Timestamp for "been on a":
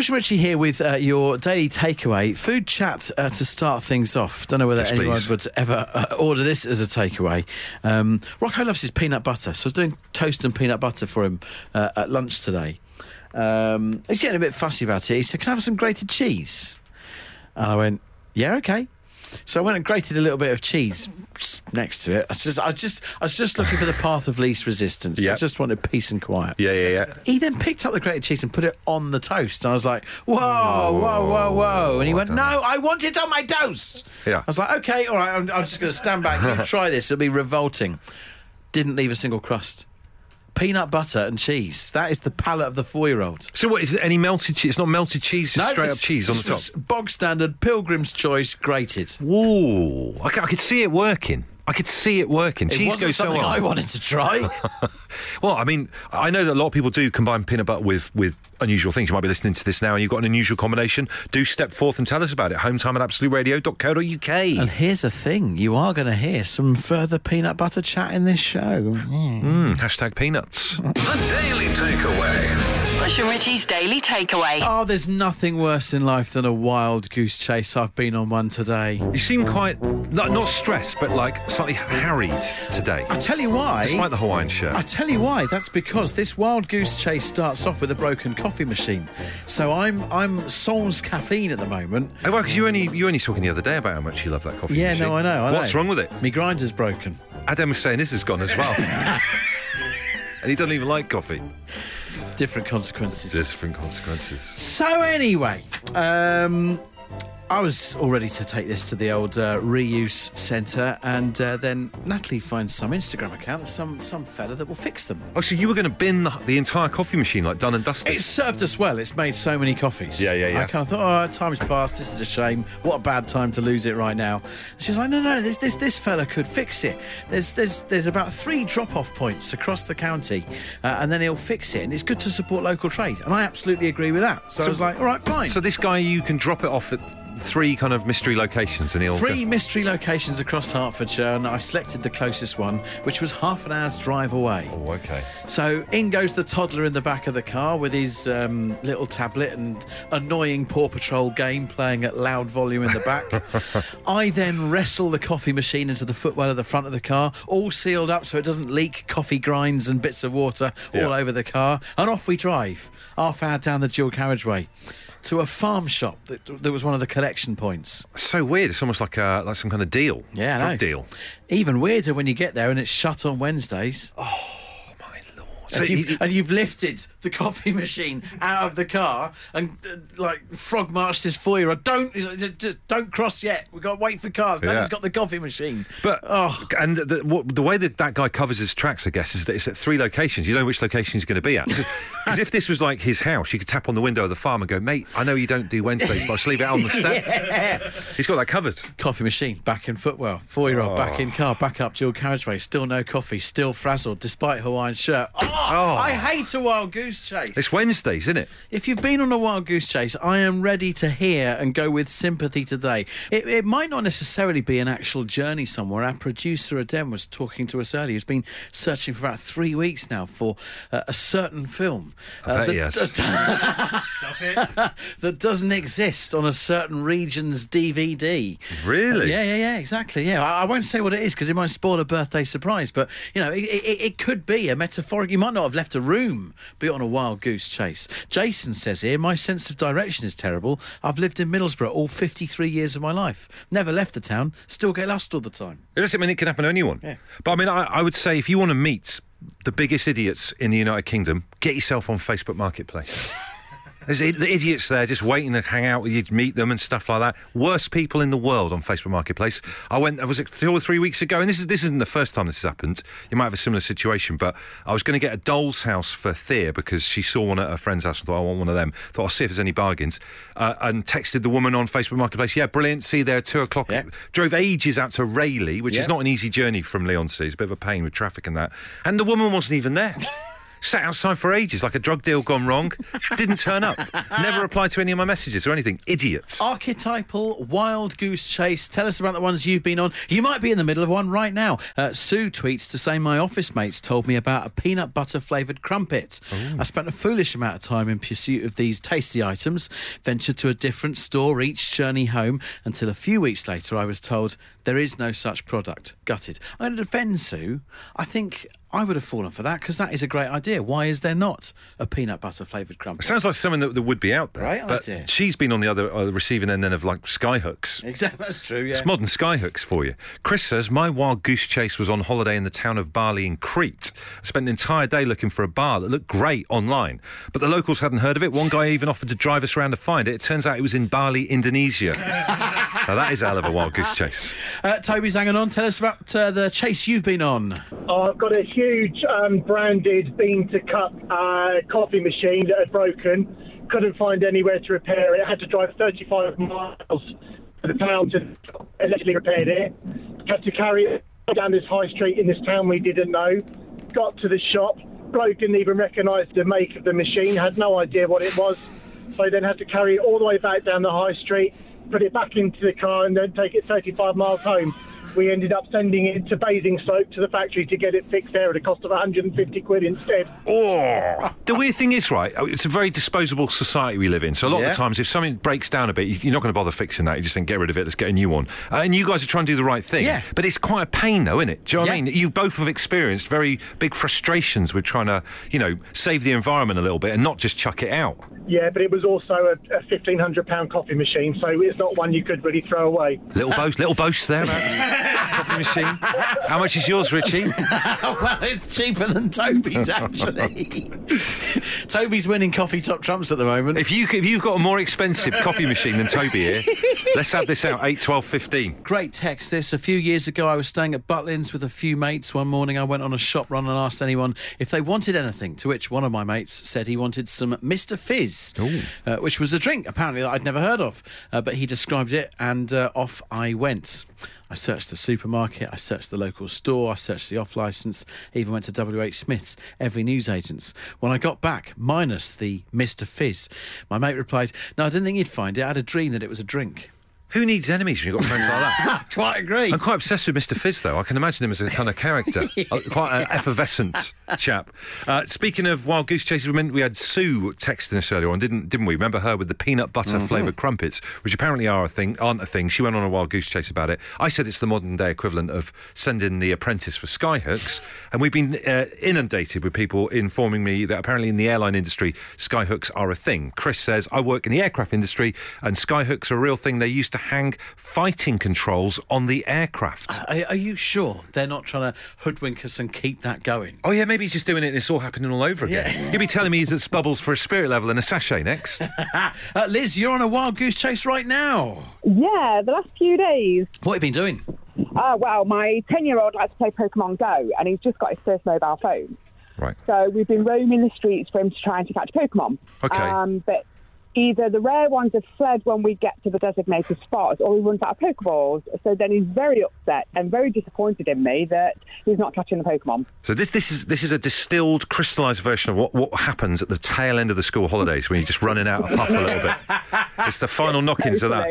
209.02-209.38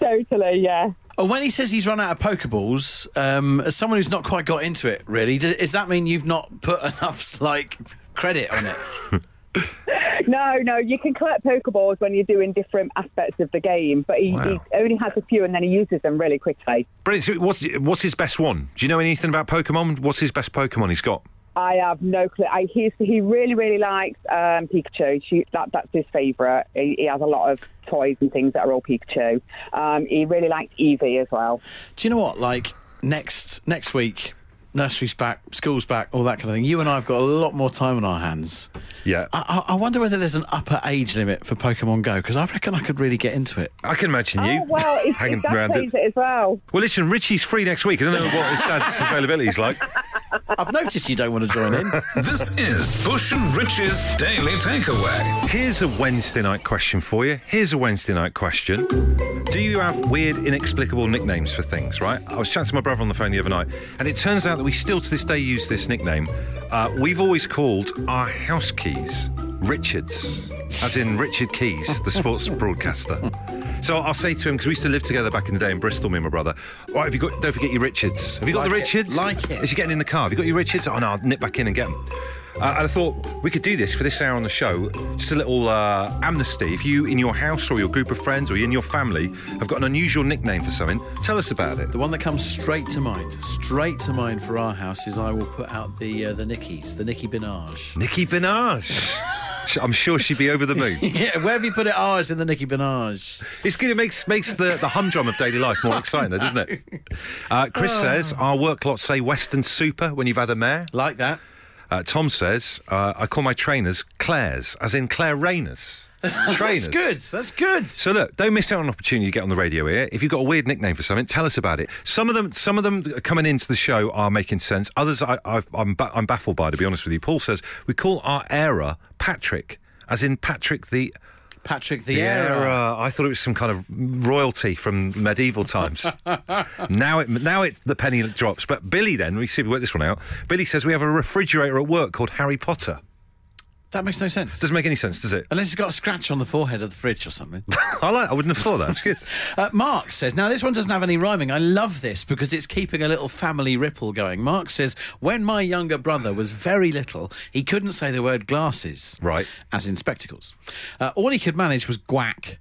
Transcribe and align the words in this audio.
Totally. 0.00 0.24
totally, 0.24 0.60
yeah. 0.60 0.92
Oh, 1.18 1.26
when 1.26 1.42
he 1.42 1.50
says 1.50 1.70
he's 1.70 1.86
run 1.86 2.00
out 2.00 2.12
of 2.12 2.18
Pokeballs, 2.18 3.06
um, 3.16 3.60
as 3.60 3.76
someone 3.76 3.98
who's 3.98 4.10
not 4.10 4.24
quite 4.24 4.44
got 4.44 4.62
into 4.62 4.88
it, 4.88 5.02
really, 5.06 5.36
does, 5.36 5.56
does 5.56 5.72
that 5.72 5.88
mean 5.88 6.06
you've 6.06 6.24
not 6.24 6.60
put 6.60 6.80
enough 7.00 7.40
like 7.40 7.76
credit 8.14 8.50
on 8.50 8.66
it? 8.66 9.22
No, 10.26 10.56
no, 10.62 10.76
you 10.78 10.98
can 10.98 11.14
collect 11.14 11.44
Pokeballs 11.44 12.00
when 12.00 12.14
you're 12.14 12.24
doing 12.24 12.52
different 12.52 12.90
aspects 12.96 13.38
of 13.40 13.50
the 13.52 13.60
game, 13.60 14.02
but 14.06 14.18
he, 14.18 14.32
Wow. 14.32 14.44
he 14.70 14.76
only 14.76 14.96
has 14.96 15.12
a 15.16 15.22
few 15.22 15.44
and 15.44 15.54
then 15.54 15.62
he 15.62 15.68
uses 15.68 16.00
them 16.02 16.18
really 16.18 16.38
quickly. 16.38 16.86
Brilliant. 17.04 17.24
So 17.24 17.34
what's 17.34 17.64
what's 17.78 18.02
his 18.02 18.14
best 18.14 18.38
one? 18.38 18.68
Do 18.76 18.84
you 18.84 18.88
know 18.88 18.98
anything 18.98 19.30
about 19.30 19.46
Pokemon? 19.46 20.00
What's 20.00 20.18
his 20.18 20.32
best 20.32 20.52
Pokemon 20.52 20.88
he's 20.88 21.00
got? 21.00 21.22
I 21.56 21.74
have 21.74 22.00
no 22.00 22.28
clue. 22.28 22.44
I, 22.44 22.68
he's, 22.72 22.92
he 22.98 23.20
really, 23.20 23.54
really 23.54 23.78
likes 23.78 24.18
um, 24.30 24.68
Pikachu. 24.68 25.20
She, 25.28 25.44
that, 25.52 25.70
that's 25.72 25.88
his 25.92 26.04
favourite. 26.12 26.66
He, 26.74 26.94
he 26.98 27.06
has 27.06 27.20
a 27.20 27.26
lot 27.26 27.50
of 27.50 27.58
toys 27.88 28.16
and 28.20 28.30
things 28.30 28.52
that 28.52 28.64
are 28.64 28.72
all 28.72 28.80
Pikachu. 28.82 29.40
Um, 29.72 30.06
he 30.06 30.24
really 30.24 30.48
likes 30.48 30.72
Eevee 30.78 31.20
as 31.20 31.26
well. 31.32 31.60
Do 31.96 32.06
you 32.06 32.10
know 32.10 32.18
what? 32.18 32.38
Like 32.38 32.74
next 33.02 33.66
next 33.66 33.92
week, 33.92 34.34
nursery's 34.72 35.14
back, 35.14 35.40
school's 35.52 35.84
back, 35.84 36.08
all 36.12 36.22
that 36.24 36.38
kind 36.38 36.50
of 36.50 36.54
thing. 36.56 36.64
You 36.64 36.78
and 36.78 36.88
I 36.88 36.94
have 36.94 37.06
got 37.06 37.18
a 37.20 37.24
lot 37.24 37.54
more 37.54 37.70
time 37.70 37.96
on 37.96 38.04
our 38.04 38.20
hands. 38.20 38.70
Yeah. 39.08 39.26
I, 39.32 39.62
I 39.66 39.72
I 39.72 39.74
wonder 39.74 40.00
whether 40.00 40.16
there's 40.18 40.34
an 40.34 40.44
upper 40.50 40.80
age 40.84 41.16
limit 41.16 41.46
for 41.46 41.54
Pokemon 41.54 42.02
Go 42.02 42.16
because 42.16 42.36
I 42.36 42.44
reckon 42.44 42.74
I 42.74 42.80
could 42.80 43.00
really 43.00 43.16
get 43.16 43.32
into 43.32 43.60
it. 43.60 43.72
I 43.82 43.94
can 43.94 44.10
imagine 44.10 44.44
you 44.44 44.60
Oh, 44.60 44.66
well, 44.68 45.04
his, 45.04 45.16
hanging 45.16 45.34
his 45.36 45.42
dad 45.44 45.54
around 45.54 45.70
plays 45.70 45.94
it. 45.94 45.98
it 45.98 46.06
as 46.08 46.14
well. 46.14 46.60
Well, 46.72 46.82
listen, 46.82 47.08
Richie's 47.08 47.42
free 47.42 47.64
next 47.64 47.84
week. 47.84 48.02
I 48.02 48.04
don't 48.04 48.14
know 48.14 48.24
what 48.38 48.50
his 48.52 48.60
dad's 48.60 49.00
availability 49.00 49.48
is 49.48 49.58
like. 49.58 49.78
I've 50.58 50.72
noticed 50.72 51.08
you 51.08 51.16
don't 51.16 51.32
want 51.32 51.44
to 51.44 51.50
join 51.50 51.72
in. 51.74 51.90
This 52.16 52.56
is 52.58 53.02
Bush 53.04 53.32
and 53.32 53.54
Rich's 53.56 54.14
Daily 54.16 54.52
Takeaway. 54.52 55.48
Here's 55.48 55.80
a 55.82 55.88
Wednesday 55.88 56.42
night 56.42 56.64
question 56.64 57.00
for 57.00 57.24
you. 57.24 57.40
Here's 57.46 57.72
a 57.72 57.78
Wednesday 57.78 58.12
night 58.12 58.34
question. 58.34 58.86
Do 59.50 59.60
you 59.60 59.78
have 59.80 60.10
weird, 60.10 60.36
inexplicable 60.38 61.08
nicknames 61.08 61.54
for 61.54 61.62
things, 61.62 62.00
right? 62.02 62.20
I 62.26 62.36
was 62.36 62.48
chatting 62.50 62.68
to 62.70 62.74
my 62.74 62.80
brother 62.82 63.00
on 63.02 63.08
the 63.08 63.14
phone 63.14 63.30
the 63.30 63.38
other 63.38 63.48
night, 63.48 63.68
and 63.98 64.06
it 64.06 64.16
turns 64.16 64.46
out 64.46 64.58
that 64.58 64.64
we 64.64 64.72
still 64.72 65.00
to 65.00 65.10
this 65.10 65.24
day 65.24 65.38
use 65.38 65.68
this 65.68 65.88
nickname. 65.88 66.26
Uh, 66.70 66.90
we've 67.00 67.20
always 67.20 67.46
called 67.46 67.92
our 68.08 68.28
house 68.28 68.70
keys 69.04 69.30
Richards, 69.60 70.50
as 70.82 70.96
in 70.96 71.18
Richard 71.18 71.52
Keys, 71.52 72.00
the 72.02 72.10
sports 72.10 72.48
broadcaster. 72.60 73.30
So 73.82 73.98
I'll 73.98 74.14
say 74.14 74.34
to 74.34 74.48
him, 74.48 74.54
because 74.56 74.66
we 74.66 74.70
used 74.72 74.82
to 74.82 74.88
live 74.88 75.02
together 75.02 75.30
back 75.30 75.48
in 75.48 75.54
the 75.54 75.60
day 75.60 75.70
in 75.70 75.78
Bristol, 75.80 76.10
me 76.10 76.16
and 76.16 76.24
my 76.24 76.30
brother, 76.30 76.54
right, 76.90 77.04
have 77.04 77.12
you 77.14 77.20
got, 77.20 77.40
don't 77.42 77.52
forget 77.52 77.70
your 77.72 77.80
Richards. 77.82 78.38
Have 78.38 78.48
you 78.48 78.54
got 78.54 78.64
the 78.64 78.70
Like 78.70 78.78
it, 78.78 78.82
Richards? 78.94 79.16
like 79.16 79.50
it. 79.50 79.60
As 79.60 79.70
you're 79.70 79.76
getting 79.76 79.90
in 79.92 79.98
the 79.98 80.04
car, 80.04 80.22
have 80.22 80.32
you 80.32 80.36
got 80.38 80.46
your 80.46 80.56
Richards? 80.56 80.86
Oh 80.86 80.98
no, 80.98 81.08
I'll 81.08 81.18
nip 81.18 81.40
back 81.40 81.58
in 81.58 81.66
and 81.66 81.76
get 81.76 81.86
them. 81.88 82.06
Uh, 82.56 82.74
and 82.76 82.84
I 82.84 82.86
thought 82.88 83.14
we 83.42 83.50
could 83.50 83.62
do 83.62 83.76
this 83.76 83.94
for 83.94 84.02
this 84.02 84.20
hour 84.20 84.34
on 84.34 84.42
the 84.42 84.48
show, 84.48 84.90
just 85.16 85.30
a 85.30 85.36
little 85.36 85.68
uh, 85.68 86.18
amnesty. 86.22 86.74
If 86.74 86.84
you, 86.84 87.04
in 87.06 87.16
your 87.18 87.34
house 87.34 87.70
or 87.70 87.78
your 87.78 87.88
group 87.88 88.10
of 88.10 88.18
friends 88.18 88.50
or 88.50 88.56
you 88.56 88.64
in 88.64 88.72
your 88.72 88.82
family, 88.82 89.28
have 89.58 89.68
got 89.68 89.78
an 89.78 89.84
unusual 89.84 90.24
nickname 90.24 90.62
for 90.62 90.70
something, 90.72 91.00
tell 91.22 91.38
us 91.38 91.50
about 91.52 91.78
it. 91.78 91.92
The 91.92 91.98
one 91.98 92.10
that 92.10 92.18
comes 92.20 92.44
straight 92.44 92.86
to 92.88 93.00
mind, 93.00 93.32
straight 93.44 94.00
to 94.00 94.12
mind 94.12 94.42
for 94.42 94.58
our 94.58 94.74
house 94.74 95.06
is 95.06 95.18
I 95.18 95.30
will 95.30 95.46
put 95.46 95.70
out 95.70 95.96
the 95.98 96.26
uh, 96.26 96.32
the 96.32 96.44
Nickies, 96.44 96.96
the 96.96 97.04
Nicki 97.04 97.28
Minaj. 97.28 97.96
Nicki 97.96 98.26
Minaj. 98.26 99.16
I'm 99.82 99.92
sure 99.92 100.18
she'd 100.18 100.38
be 100.38 100.48
over 100.50 100.64
the 100.64 100.74
moon. 100.74 100.96
Yeah, 101.02 101.36
where 101.44 101.52
have 101.52 101.62
you 101.64 101.72
put 101.72 101.86
it? 101.86 101.92
Oh, 101.94 102.16
it's 102.16 102.30
in 102.30 102.38
the 102.38 102.44
Nicki 102.46 102.64
Minaj. 102.66 103.40
It's 103.64 103.76
good. 103.76 103.90
It 103.90 103.96
makes 103.98 104.26
makes 104.26 104.54
the, 104.54 104.78
the 104.80 104.88
humdrum 104.88 105.28
of 105.28 105.36
daily 105.36 105.58
life 105.58 105.78
more 105.84 105.98
exciting, 105.98 106.30
though, 106.30 106.38
doesn't 106.38 106.58
it? 106.70 106.82
Uh, 107.50 107.68
Chris 107.72 107.92
Ah. 107.96 108.00
says 108.02 108.32
our 108.34 108.56
work 108.56 108.84
lot 108.84 108.98
say 108.98 109.20
Weston 109.20 109.62
Super 109.62 110.14
when 110.14 110.26
you've 110.26 110.36
had 110.38 110.50
a 110.50 110.54
mare. 110.56 110.86
Like 110.92 111.18
that. 111.18 111.38
Uh, 111.90 112.02
Tom 112.02 112.28
says 112.28 112.80
uh, 112.88 113.14
I 113.16 113.26
call 113.26 113.42
my 113.42 113.52
trainers 113.54 114.04
Claire's, 114.18 114.74
as 114.76 114.94
in 114.94 115.08
Claire 115.08 115.36
Rayners. 115.36 116.04
trainers. 116.54 116.88
That's 116.88 116.88
good. 116.88 117.18
That's 117.18 117.50
good. 117.52 117.88
So 117.88 118.10
look, 118.12 118.34
don't 118.36 118.52
miss 118.52 118.72
out 118.72 118.80
on 118.80 118.86
an 118.86 118.90
opportunity 118.90 119.26
to 119.26 119.30
get 119.32 119.42
on 119.44 119.48
the 119.48 119.56
radio 119.56 119.86
here. 119.86 120.08
If 120.10 120.22
you've 120.22 120.32
got 120.32 120.40
a 120.40 120.44
weird 120.44 120.66
nickname 120.66 120.96
for 120.96 121.02
something, 121.04 121.26
tell 121.26 121.46
us 121.46 121.56
about 121.56 121.78
it. 121.80 121.88
Some 122.02 122.28
of 122.28 122.34
them, 122.34 122.52
some 122.52 122.76
of 122.76 122.84
them 122.84 123.02
coming 123.20 123.46
into 123.46 123.68
the 123.68 123.76
show 123.76 124.10
are 124.10 124.30
making 124.30 124.58
sense. 124.58 124.90
Others, 124.96 125.22
I, 125.22 125.38
I've, 125.44 125.68
I'm, 125.72 125.94
ba- 125.94 126.10
I'm 126.14 126.26
baffled 126.26 126.56
by. 126.56 126.70
To 126.70 126.76
be 126.76 126.84
honest 126.84 127.04
with 127.04 127.12
you, 127.12 127.20
Paul 127.20 127.38
says 127.38 127.62
we 127.86 127.94
call 127.94 128.20
our 128.24 128.44
era 128.50 128.98
Patrick, 129.18 129.80
as 130.08 130.22
in 130.24 130.36
Patrick 130.36 130.88
the 130.88 131.14
Patrick 131.68 132.06
the, 132.06 132.22
Era. 132.22 132.94
I 132.96 133.10
thought 133.10 133.26
it 133.26 133.28
was 133.28 133.40
some 133.40 133.52
kind 133.52 133.70
of 133.70 133.84
royalty 134.26 134.74
from 134.74 135.12
medieval 135.22 135.64
times. 135.64 136.06
now 136.88 137.18
it 137.18 137.28
now 137.28 137.60
it 137.60 137.76
the 137.84 137.94
penny 137.94 138.22
drops. 138.22 138.64
But 138.64 138.88
Billy 138.88 139.16
then 139.16 139.36
we 139.36 139.46
see 139.46 139.60
if 139.60 139.66
we 139.66 139.72
work 139.72 139.80
this 139.80 139.92
one 139.92 140.02
out. 140.02 140.18
Billy 140.48 140.64
says 140.64 140.86
we 140.86 140.92
have 140.92 141.02
a 141.02 141.10
refrigerator 141.10 141.78
at 141.78 141.86
work 141.86 142.12
called 142.12 142.30
Harry 142.30 142.56
Potter. 142.56 143.00
That 143.92 144.04
makes 144.04 144.20
no 144.20 144.28
sense. 144.28 144.58
Doesn't 144.58 144.74
make 144.74 144.84
any 144.84 144.96
sense, 144.96 145.22
does 145.22 145.32
it? 145.32 145.46
Unless 145.50 145.68
he's 145.68 145.74
got 145.74 145.88
a 145.88 145.92
scratch 145.92 146.30
on 146.30 146.38
the 146.38 146.44
forehead 146.44 146.82
of 146.82 146.90
the 146.90 146.96
fridge 146.96 147.26
or 147.26 147.30
something. 147.30 147.64
I 148.02 148.10
like. 148.10 148.30
I 148.30 148.34
wouldn't 148.34 148.54
have 148.54 148.62
thought 148.62 148.78
that. 148.78 148.90
It's 148.90 149.02
good. 149.02 149.16
Uh, 149.56 149.68
Mark 149.72 150.12
says, 150.12 150.36
now 150.36 150.48
this 150.48 150.62
one 150.62 150.72
doesn't 150.72 150.90
have 150.90 151.02
any 151.02 151.16
rhyming. 151.16 151.50
I 151.50 151.58
love 151.58 152.00
this 152.00 152.22
because 152.22 152.52
it's 152.52 152.66
keeping 152.66 153.02
a 153.02 153.08
little 153.08 153.28
family 153.28 153.76
ripple 153.76 154.12
going. 154.12 154.40
Mark 154.40 154.70
says, 154.70 154.94
when 155.20 155.42
my 155.42 155.62
younger 155.62 155.98
brother 155.98 156.32
was 156.32 156.52
very 156.52 156.92
little, 156.92 157.32
he 157.50 157.64
couldn't 157.64 157.92
say 157.92 158.10
the 158.10 158.22
word 158.22 158.46
glasses. 158.46 159.18
Right. 159.20 159.46
As 159.72 159.86
in 159.86 159.96
spectacles. 159.96 160.52
Uh, 161.00 161.10
all 161.16 161.30
he 161.30 161.38
could 161.38 161.56
manage 161.56 161.88
was 161.88 161.98
guac. 161.98 162.58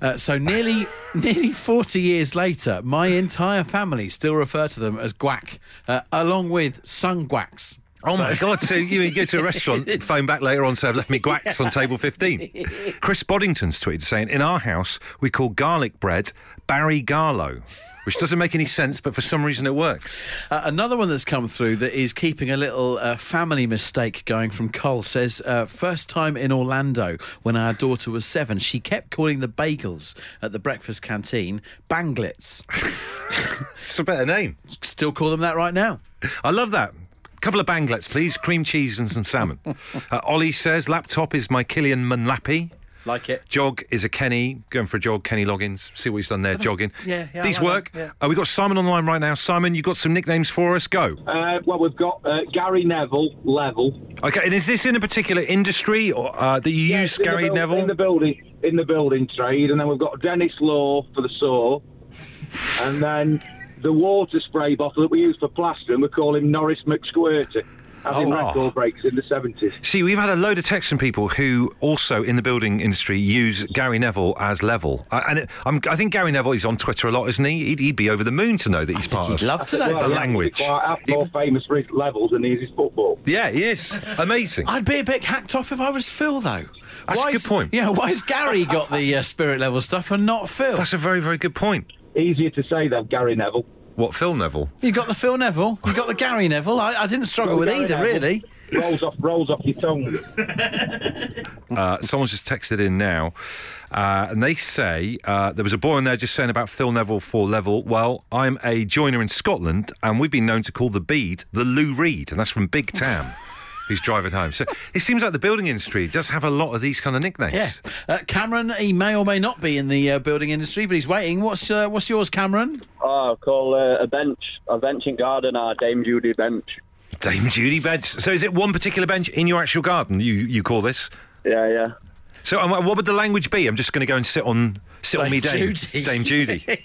Uh, 0.00 0.16
so 0.16 0.38
nearly 0.38 0.86
nearly 1.14 1.50
40 1.50 2.00
years 2.00 2.34
later, 2.34 2.80
my 2.84 3.08
entire 3.08 3.64
family 3.64 4.08
still 4.08 4.34
refer 4.34 4.68
to 4.68 4.80
them 4.80 4.98
as 4.98 5.12
guac, 5.12 5.58
uh, 5.88 6.02
along 6.12 6.50
with 6.50 6.82
guacs. 6.84 7.78
Oh 8.04 8.16
my 8.16 8.34
God! 8.34 8.60
So 8.62 8.74
you, 8.74 9.02
you 9.02 9.10
go 9.12 9.24
to 9.24 9.40
a 9.40 9.42
restaurant, 9.42 9.90
phone 10.02 10.26
back 10.26 10.40
later 10.40 10.64
on, 10.64 10.76
say 10.76 10.88
I've 10.88 10.96
left 10.96 11.10
me 11.10 11.18
guacs 11.18 11.62
on 11.64 11.70
table 11.70 11.98
fifteen. 11.98 12.50
Chris 13.00 13.22
Boddington's 13.22 13.80
tweeted 13.80 14.02
saying, 14.02 14.28
"In 14.28 14.40
our 14.40 14.60
house, 14.60 14.98
we 15.20 15.30
call 15.30 15.48
garlic 15.50 15.98
bread 16.00 16.32
Barry 16.66 17.02
Garlow." 17.02 17.62
Which 18.04 18.16
doesn't 18.16 18.38
make 18.38 18.54
any 18.54 18.64
sense, 18.64 19.02
but 19.02 19.14
for 19.14 19.20
some 19.20 19.44
reason 19.44 19.66
it 19.66 19.74
works. 19.74 20.24
Uh, 20.50 20.62
another 20.64 20.96
one 20.96 21.10
that's 21.10 21.26
come 21.26 21.46
through 21.46 21.76
that 21.76 21.92
is 21.92 22.14
keeping 22.14 22.50
a 22.50 22.56
little 22.56 22.96
uh, 22.96 23.18
family 23.18 23.66
mistake 23.66 24.24
going 24.24 24.48
from 24.48 24.70
Cole 24.70 25.02
says, 25.02 25.42
uh, 25.44 25.66
first 25.66 26.08
time 26.08 26.34
in 26.34 26.50
Orlando 26.50 27.18
when 27.42 27.54
our 27.54 27.74
daughter 27.74 28.10
was 28.10 28.24
seven, 28.24 28.56
she 28.56 28.80
kept 28.80 29.10
calling 29.10 29.40
the 29.40 29.48
bagels 29.48 30.14
at 30.40 30.52
the 30.52 30.58
breakfast 30.58 31.02
canteen 31.02 31.60
banglets. 31.90 32.64
It's 33.76 33.98
a 33.98 34.04
better 34.04 34.24
name. 34.24 34.56
Still 34.80 35.12
call 35.12 35.28
them 35.30 35.40
that 35.40 35.54
right 35.54 35.74
now. 35.74 36.00
I 36.42 36.50
love 36.50 36.70
that. 36.70 36.94
Couple 37.40 37.60
of 37.60 37.66
banglets, 37.66 38.08
please. 38.08 38.36
Cream 38.36 38.64
cheese 38.64 38.98
and 38.98 39.08
some 39.08 39.24
salmon. 39.24 39.58
uh, 40.10 40.20
Ollie 40.24 40.52
says, 40.52 40.88
laptop 40.88 41.34
is 41.34 41.50
my 41.50 41.62
Killian 41.64 42.04
Munlappy. 42.04 42.70
Like 43.04 43.30
it. 43.30 43.48
Jog 43.48 43.82
is 43.90 44.04
a 44.04 44.08
Kenny, 44.10 44.62
going 44.68 44.84
for 44.86 44.98
a 44.98 45.00
jog, 45.00 45.24
Kenny 45.24 45.46
Loggins. 45.46 45.96
See 45.96 46.10
what 46.10 46.18
he's 46.18 46.28
done 46.28 46.42
there, 46.42 46.56
jogging. 46.56 46.92
yeah, 47.06 47.28
yeah, 47.32 47.42
These 47.42 47.58
like 47.58 47.64
work. 47.64 47.92
that, 47.92 48.10
Uh, 48.20 48.26
we've 48.28 48.36
got 48.36 48.48
Simon 48.48 48.76
on 48.76 48.84
the 48.84 48.90
line 48.90 49.06
right 49.06 49.20
now. 49.20 49.32
Simon, 49.34 49.74
you've 49.74 49.84
got 49.86 49.96
some 49.96 50.12
nicknames 50.12 50.50
for 50.50 50.76
us? 50.76 50.86
Go. 50.86 51.16
Uh, 51.26 51.58
well, 51.64 51.78
we've 51.78 51.96
got 51.96 52.20
uh, 52.26 52.40
Gary 52.52 52.84
Neville, 52.84 53.34
Level. 53.44 53.98
Okay, 54.24 54.40
and 54.44 54.52
is 54.52 54.66
this 54.66 54.84
in 54.84 54.94
a 54.94 55.00
particular 55.00 55.40
industry 55.42 56.12
or 56.12 56.38
uh, 56.38 56.60
that 56.60 56.70
you 56.70 56.76
use, 56.82 56.90
Yes, 56.90 57.18
in 57.18 57.22
the 57.22 57.30
Gary 57.30 57.44
buil- 57.44 57.54
Neville? 57.54 57.78
In 57.78 57.86
the 57.86 57.94
building, 57.94 58.54
in 58.62 58.76
the 58.76 58.84
building 58.84 59.26
trade, 59.34 59.70
and 59.70 59.80
then 59.80 59.88
we've 59.88 59.98
got 59.98 60.20
Denis 60.20 60.52
Law 60.60 61.06
for 61.14 61.22
the 61.22 61.30
saw, 61.38 61.80
and 62.82 63.02
then 63.02 63.42
the 63.80 63.92
water 63.92 64.40
spray 64.40 64.74
bottle 64.74 65.02
that 65.02 65.10
we 65.10 65.20
use 65.20 65.36
for 65.38 65.48
plastering, 65.48 66.00
we 66.00 66.08
call 66.08 66.34
him 66.36 66.50
Norris 66.50 66.80
McSquirty. 66.86 67.64
Having 68.04 68.32
Oh. 68.32 68.36
record 68.46 68.74
breaks 68.74 69.04
in 69.04 69.16
the 69.16 69.22
70s. 69.22 69.72
See, 69.82 70.04
we've 70.04 70.16
had 70.16 70.28
a 70.28 70.36
load 70.36 70.56
of 70.56 70.64
texts 70.64 70.88
from 70.88 70.98
people 70.98 71.26
who 71.28 71.68
also 71.80 72.22
in 72.22 72.36
the 72.36 72.42
building 72.42 72.78
industry 72.78 73.18
use 73.18 73.64
Gary 73.64 73.98
Neville 73.98 74.36
as 74.38 74.62
level. 74.62 75.04
And 75.10 75.40
it, 75.40 75.50
I'm, 75.66 75.80
I 75.90 75.96
think 75.96 76.12
Gary 76.12 76.30
Neville 76.30 76.52
is 76.52 76.64
on 76.64 76.76
Twitter 76.76 77.08
a 77.08 77.10
lot, 77.10 77.28
isn't 77.28 77.44
he? 77.44 77.64
He'd, 77.66 77.80
he'd 77.80 77.96
be 77.96 78.08
over 78.08 78.22
the 78.22 78.30
moon 78.30 78.56
to 78.58 78.68
know 78.68 78.84
that 78.84 78.96
he's 78.96 79.08
part 79.08 79.26
He'd 79.26 79.34
of 79.34 79.42
love 79.42 79.66
to 79.66 79.78
know 79.78 79.88
the 79.88 79.94
Well, 79.96 80.10
yeah, 80.10 80.16
language. 80.16 80.58
he's 80.58 80.66
Quite 80.68 80.84
half 80.86 81.00
more 81.08 81.26
famous 81.32 81.66
for 81.66 81.76
his 81.76 81.90
levels 81.90 82.30
than 82.30 82.44
he 82.44 82.52
is 82.52 82.60
his 82.60 82.70
football. 82.70 83.18
Yeah, 83.26 83.50
he 83.50 83.64
is. 83.64 83.98
Amazing. 84.16 84.68
I'd 84.68 84.84
be 84.84 85.00
a 85.00 85.04
bit 85.04 85.24
hacked 85.24 85.56
off 85.56 85.72
if 85.72 85.80
I 85.80 85.90
was 85.90 86.08
Phil, 86.08 86.40
though. 86.40 86.66
That's 87.08 87.20
a 87.20 87.24
good 87.24 87.34
is- 87.34 87.46
point. 87.48 87.74
Yeah, 87.74 87.88
why 87.90 88.08
has 88.08 88.22
Gary 88.22 88.64
got 88.64 88.92
the 88.92 89.16
uh, 89.16 89.22
spirit 89.22 89.58
level 89.58 89.80
stuff 89.80 90.12
and 90.12 90.24
not 90.24 90.48
Phil? 90.48 90.76
That's 90.76 90.92
a 90.92 90.98
very, 90.98 91.20
very 91.20 91.36
good 91.36 91.56
point. 91.56 91.92
Easier 92.16 92.50
to 92.50 92.62
say 92.64 92.88
than 92.88 93.06
Gary 93.06 93.36
Neville. 93.36 93.64
What, 93.96 94.14
Phil 94.14 94.34
Neville? 94.34 94.70
You 94.80 94.92
got 94.92 95.08
the 95.08 95.14
Phil 95.14 95.36
Neville, 95.36 95.78
you 95.84 95.92
got 95.92 96.06
the 96.06 96.14
Gary 96.14 96.46
Neville. 96.48 96.80
I, 96.80 96.94
I 96.94 97.06
didn't 97.08 97.26
struggle 97.26 97.56
Well, 97.56 97.66
with 97.66 97.68
Gary 97.68 97.84
either, 97.84 97.96
Neville. 97.96 98.12
really. 98.14 98.44
Rolls 98.72 99.02
off, 99.02 99.14
rolls 99.18 99.50
off 99.50 99.60
your 99.64 99.74
tongue. 99.80 100.18
Uh, 101.70 101.98
someone's 102.00 102.30
just 102.30 102.46
texted 102.46 102.80
in 102.80 102.96
now, 102.98 103.32
uh, 103.90 104.28
and 104.30 104.42
they 104.42 104.54
say 104.54 105.18
uh, 105.24 105.52
there 105.52 105.62
was 105.62 105.72
a 105.72 105.78
boy 105.78 105.94
on 105.96 106.04
there 106.04 106.16
just 106.16 106.34
saying 106.34 106.50
about 106.50 106.68
Phil 106.68 106.92
Neville 106.92 107.20
for 107.20 107.46
level. 107.46 107.82
Well, 107.82 108.24
I'm 108.32 108.58
a 108.64 108.84
joiner 108.84 109.20
in 109.22 109.28
Scotland, 109.28 109.92
and 110.02 110.18
we've 110.20 110.30
been 110.30 110.46
known 110.46 110.62
to 110.62 110.72
call 110.72 110.88
the 110.90 111.00
bead 111.00 111.44
the 111.52 111.64
Lou 111.64 111.94
Reed, 111.94 112.30
and 112.30 112.38
that's 112.40 112.50
from 112.50 112.66
Big 112.68 112.92
Tam. 112.92 113.26
Who's 113.88 114.00
driving 114.00 114.32
home? 114.32 114.52
So 114.52 114.66
it 114.94 115.00
seems 115.00 115.22
like 115.22 115.32
the 115.32 115.38
building 115.38 115.66
industry 115.66 116.06
does 116.06 116.28
have 116.28 116.44
a 116.44 116.50
lot 116.50 116.74
of 116.74 116.80
these 116.80 117.00
kind 117.00 117.16
of 117.16 117.22
nicknames. 117.22 117.54
Yeah. 117.54 117.70
Uh, 118.06 118.18
Cameron, 118.26 118.72
he 118.78 118.92
may 118.92 119.16
or 119.16 119.24
may 119.24 119.38
not 119.38 119.60
be 119.60 119.78
in 119.78 119.88
the 119.88 120.12
uh, 120.12 120.18
building 120.18 120.50
industry, 120.50 120.86
but 120.86 120.94
he's 120.94 121.08
waiting. 121.08 121.40
What's 121.40 121.70
uh, 121.70 121.88
what's 121.88 122.08
yours, 122.10 122.28
Cameron? 122.28 122.82
Oh, 123.02 123.36
call 123.40 123.74
uh, 123.74 124.02
a 124.02 124.06
bench, 124.06 124.38
a 124.68 124.78
bench 124.78 125.06
in 125.06 125.16
garden, 125.16 125.56
our 125.56 125.74
Dame 125.74 126.04
Judy 126.04 126.32
bench. 126.32 126.64
Dame 127.20 127.48
Judy 127.48 127.80
bench. 127.80 128.04
So 128.04 128.30
is 128.30 128.42
it 128.42 128.52
one 128.52 128.72
particular 128.72 129.06
bench 129.06 129.28
in 129.30 129.46
your 129.46 129.62
actual 129.62 129.82
garden? 129.82 130.20
You 130.20 130.34
you 130.34 130.62
call 130.62 130.82
this? 130.82 131.10
Yeah, 131.44 131.68
yeah. 131.68 131.92
So 132.42 132.60
um, 132.60 132.70
what 132.70 132.96
would 132.96 133.06
the 133.06 133.12
language 133.12 133.50
be? 133.50 133.66
I'm 133.66 133.76
just 133.76 133.92
going 133.92 134.00
to 134.00 134.06
go 134.06 134.16
and 134.16 134.26
sit 134.26 134.44
on 134.44 134.78
sit 135.02 135.20
on 135.20 135.30
me, 135.30 135.40
Dame 135.40 135.74
Judy. 135.74 136.02
Dame 136.02 136.24
Judy. 136.24 136.80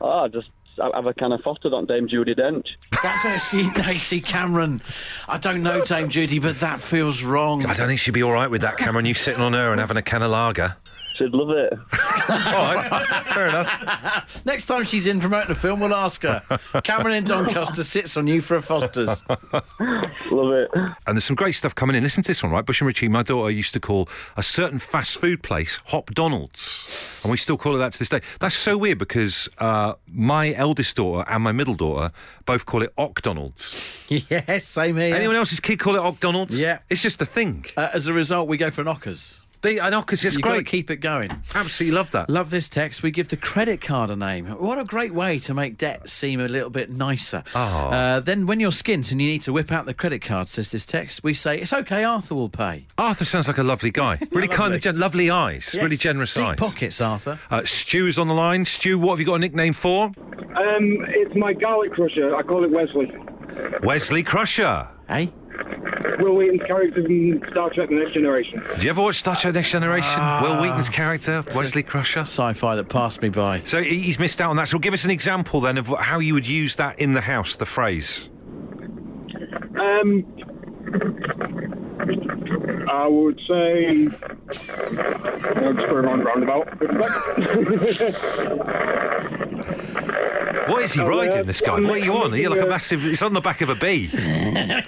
Oh, 0.00 0.28
just 0.32 0.48
have 0.94 1.06
a 1.06 1.14
can 1.14 1.32
of 1.32 1.40
Foster's 1.42 1.72
on 1.72 1.86
Dame 1.86 2.08
Judi 2.08 2.38
Dench. 2.38 2.66
That's 3.02 3.24
it. 3.24 3.38
See, 3.40 3.62
no, 3.76 3.92
see, 3.94 4.20
Cameron. 4.20 4.80
I 5.28 5.38
don't 5.38 5.62
know 5.62 5.84
Dame 5.84 6.08
Judy, 6.08 6.38
but 6.38 6.60
that 6.60 6.80
feels 6.80 7.22
wrong. 7.22 7.66
I 7.66 7.74
don't 7.74 7.88
think 7.88 8.00
she'd 8.00 8.12
be 8.12 8.22
all 8.22 8.32
right 8.32 8.50
with 8.50 8.62
that, 8.62 8.76
Cameron. 8.76 9.06
You 9.06 9.14
sitting 9.14 9.42
on 9.42 9.52
her 9.52 9.72
and 9.72 9.80
having 9.80 9.96
a 9.96 10.02
can 10.02 10.22
of 10.22 10.30
lager. 10.30 10.76
She'd 11.18 11.32
love 11.32 11.50
it. 11.50 11.72
All 11.72 12.74
right, 12.74 13.24
fair 13.26 13.48
enough. 13.48 14.40
Next 14.44 14.66
time 14.66 14.84
she's 14.84 15.08
in 15.08 15.18
promoting 15.20 15.50
a 15.50 15.54
film, 15.54 15.80
we'll 15.80 15.94
ask 15.94 16.22
her. 16.22 16.42
Cameron 16.84 17.16
in 17.16 17.24
Doncaster 17.24 17.82
sits 17.82 18.16
on 18.16 18.28
you 18.28 18.40
for 18.40 18.56
a 18.56 18.62
Foster's. 18.62 19.24
Love 19.28 20.52
it. 20.52 20.70
And 21.06 21.16
there's 21.16 21.24
some 21.24 21.34
great 21.34 21.52
stuff 21.52 21.74
coming 21.74 21.96
in. 21.96 22.04
Listen 22.04 22.22
to 22.22 22.28
this 22.28 22.42
one, 22.42 22.52
right? 22.52 22.64
Bush 22.64 22.80
and 22.80 22.86
Richie, 22.86 23.08
my 23.08 23.24
daughter 23.24 23.50
used 23.50 23.74
to 23.74 23.80
call 23.80 24.08
a 24.36 24.42
certain 24.42 24.78
fast 24.78 25.18
food 25.18 25.42
place 25.42 25.80
Hop 25.86 26.10
Donald's. 26.14 27.20
And 27.24 27.32
we 27.32 27.36
still 27.36 27.56
call 27.56 27.74
it 27.74 27.78
that 27.78 27.92
to 27.94 27.98
this 27.98 28.08
day. 28.08 28.20
That's 28.38 28.54
so 28.54 28.78
weird 28.78 28.98
because 28.98 29.48
uh, 29.58 29.94
my 30.06 30.54
eldest 30.54 30.96
daughter 30.96 31.28
and 31.28 31.42
my 31.42 31.52
middle 31.52 31.74
daughter 31.74 32.12
both 32.46 32.64
call 32.64 32.82
it 32.82 32.92
Ock 32.96 33.22
Donald's. 33.22 34.06
yes, 34.08 34.66
same 34.66 34.96
here. 34.96 35.14
Anyone 35.14 35.36
else's 35.36 35.58
kid 35.58 35.78
call 35.78 35.96
it 35.96 36.00
Ock 36.00 36.20
Donald's? 36.20 36.60
Yeah. 36.60 36.78
It's 36.88 37.02
just 37.02 37.20
a 37.20 37.26
thing. 37.26 37.64
Uh, 37.76 37.88
as 37.92 38.06
a 38.06 38.12
result, 38.12 38.48
we 38.48 38.56
go 38.56 38.70
for 38.70 38.84
knockers. 38.84 39.42
They, 39.60 39.80
I 39.80 39.90
know 39.90 40.00
because 40.02 40.24
it's 40.24 40.34
You've 40.36 40.42
got 40.42 40.50
to 40.50 40.54
great. 40.58 40.66
keep 40.66 40.90
it 40.90 40.96
going. 40.96 41.30
Absolutely 41.54 41.96
love 41.96 42.10
that. 42.12 42.30
Love 42.30 42.50
this 42.50 42.68
text. 42.68 43.02
We 43.02 43.10
give 43.10 43.28
the 43.28 43.36
credit 43.36 43.80
card 43.80 44.08
a 44.10 44.16
name. 44.16 44.46
What 44.46 44.78
a 44.78 44.84
great 44.84 45.12
way 45.12 45.38
to 45.40 45.54
make 45.54 45.76
debt 45.76 46.08
seem 46.08 46.40
a 46.40 46.46
little 46.46 46.70
bit 46.70 46.90
nicer. 46.90 47.42
Oh. 47.54 47.58
Uh, 47.60 48.20
then, 48.20 48.46
when 48.46 48.60
you're 48.60 48.70
skint 48.70 49.10
and 49.10 49.20
you 49.20 49.26
need 49.28 49.42
to 49.42 49.52
whip 49.52 49.72
out 49.72 49.84
the 49.86 49.94
credit 49.94 50.22
card, 50.22 50.48
says 50.48 50.70
this 50.70 50.86
text, 50.86 51.24
we 51.24 51.34
say, 51.34 51.58
It's 51.58 51.72
okay, 51.72 52.04
Arthur 52.04 52.34
will 52.36 52.48
pay. 52.48 52.86
Arthur 52.98 53.24
sounds 53.24 53.48
like 53.48 53.58
a 53.58 53.62
lovely 53.64 53.90
guy. 53.90 54.18
Really 54.30 54.46
kind 54.46 54.60
Lovely. 54.72 54.76
of 54.76 54.82
gen- 54.82 54.98
lovely 55.00 55.30
eyes. 55.30 55.70
Yes, 55.74 55.82
Really 55.82 55.96
generous 55.96 56.32
deep 56.34 56.46
eyes. 56.46 56.56
pockets, 56.58 57.00
Arthur. 57.00 57.40
Uh, 57.50 57.64
Stu's 57.64 58.18
on 58.18 58.28
the 58.28 58.34
line. 58.34 58.64
Stu, 58.64 58.98
what 58.98 59.10
have 59.12 59.20
you 59.20 59.26
got 59.26 59.34
a 59.34 59.38
nickname 59.40 59.72
for? 59.72 60.04
Um, 60.04 60.14
it's 61.08 61.34
my 61.34 61.52
garlic 61.52 61.92
crusher. 61.92 62.36
I 62.36 62.42
call 62.42 62.62
it 62.64 62.70
Wesley. 62.70 63.12
Wesley 63.82 64.22
Crusher. 64.22 64.88
Hey? 65.08 65.32
Wil 66.20 66.34
Wheaton's 66.36 66.62
character 66.66 67.02
from 67.02 67.40
Star 67.50 67.70
Trek: 67.70 67.88
The 67.88 67.94
Next 67.96 68.12
Generation. 68.14 68.62
Do 68.78 68.82
you 68.84 68.90
ever 68.90 69.02
watch 69.02 69.16
Star 69.16 69.36
Trek 69.36 69.54
Next 69.54 69.70
Generation? 69.70 70.18
Ah. 70.20 70.40
Wil 70.42 70.56
Wheaton's 70.62 70.88
character, 70.88 71.42
Wesley 71.54 71.82
Crusher. 71.82 72.20
Sci 72.20 72.52
fi 72.54 72.74
that 72.76 72.88
passed 72.88 73.22
me 73.22 73.28
by. 73.28 73.62
So 73.64 73.82
he's 73.82 74.18
missed 74.18 74.40
out 74.40 74.50
on 74.50 74.56
that. 74.56 74.68
So 74.68 74.78
give 74.78 74.94
us 74.94 75.04
an 75.04 75.10
example 75.10 75.60
then 75.60 75.78
of 75.78 75.88
how 75.98 76.18
you 76.18 76.34
would 76.34 76.46
use 76.48 76.76
that 76.76 76.98
in 76.98 77.12
the 77.14 77.20
house, 77.20 77.56
the 77.56 77.66
phrase. 77.66 78.28
Um, 79.78 80.24
I 82.90 83.06
would 83.06 83.40
say. 83.46 84.08
I'll 84.48 85.74
just 85.74 85.88
put 85.88 85.98
it 85.98 86.04
on 86.06 86.20
roundabout. 86.24 86.66
What 90.68 90.82
is 90.82 90.92
he 90.92 91.00
Oh, 91.00 91.08
riding, 91.08 91.46
this 91.46 91.60
guy? 91.60 91.76
I'm 91.76 91.84
What 91.86 92.00
are 92.00 92.04
you 92.04 92.12
on? 92.14 92.32
Are 92.32 92.36
you 92.36 92.48
like 92.50 92.60
a- 92.60 92.66
massive... 92.66 93.04
It's 93.06 93.22
on 93.22 93.32
the 93.32 93.40
back 93.40 93.60
of 93.62 93.68
a 93.70 93.74
bee. 93.74 94.10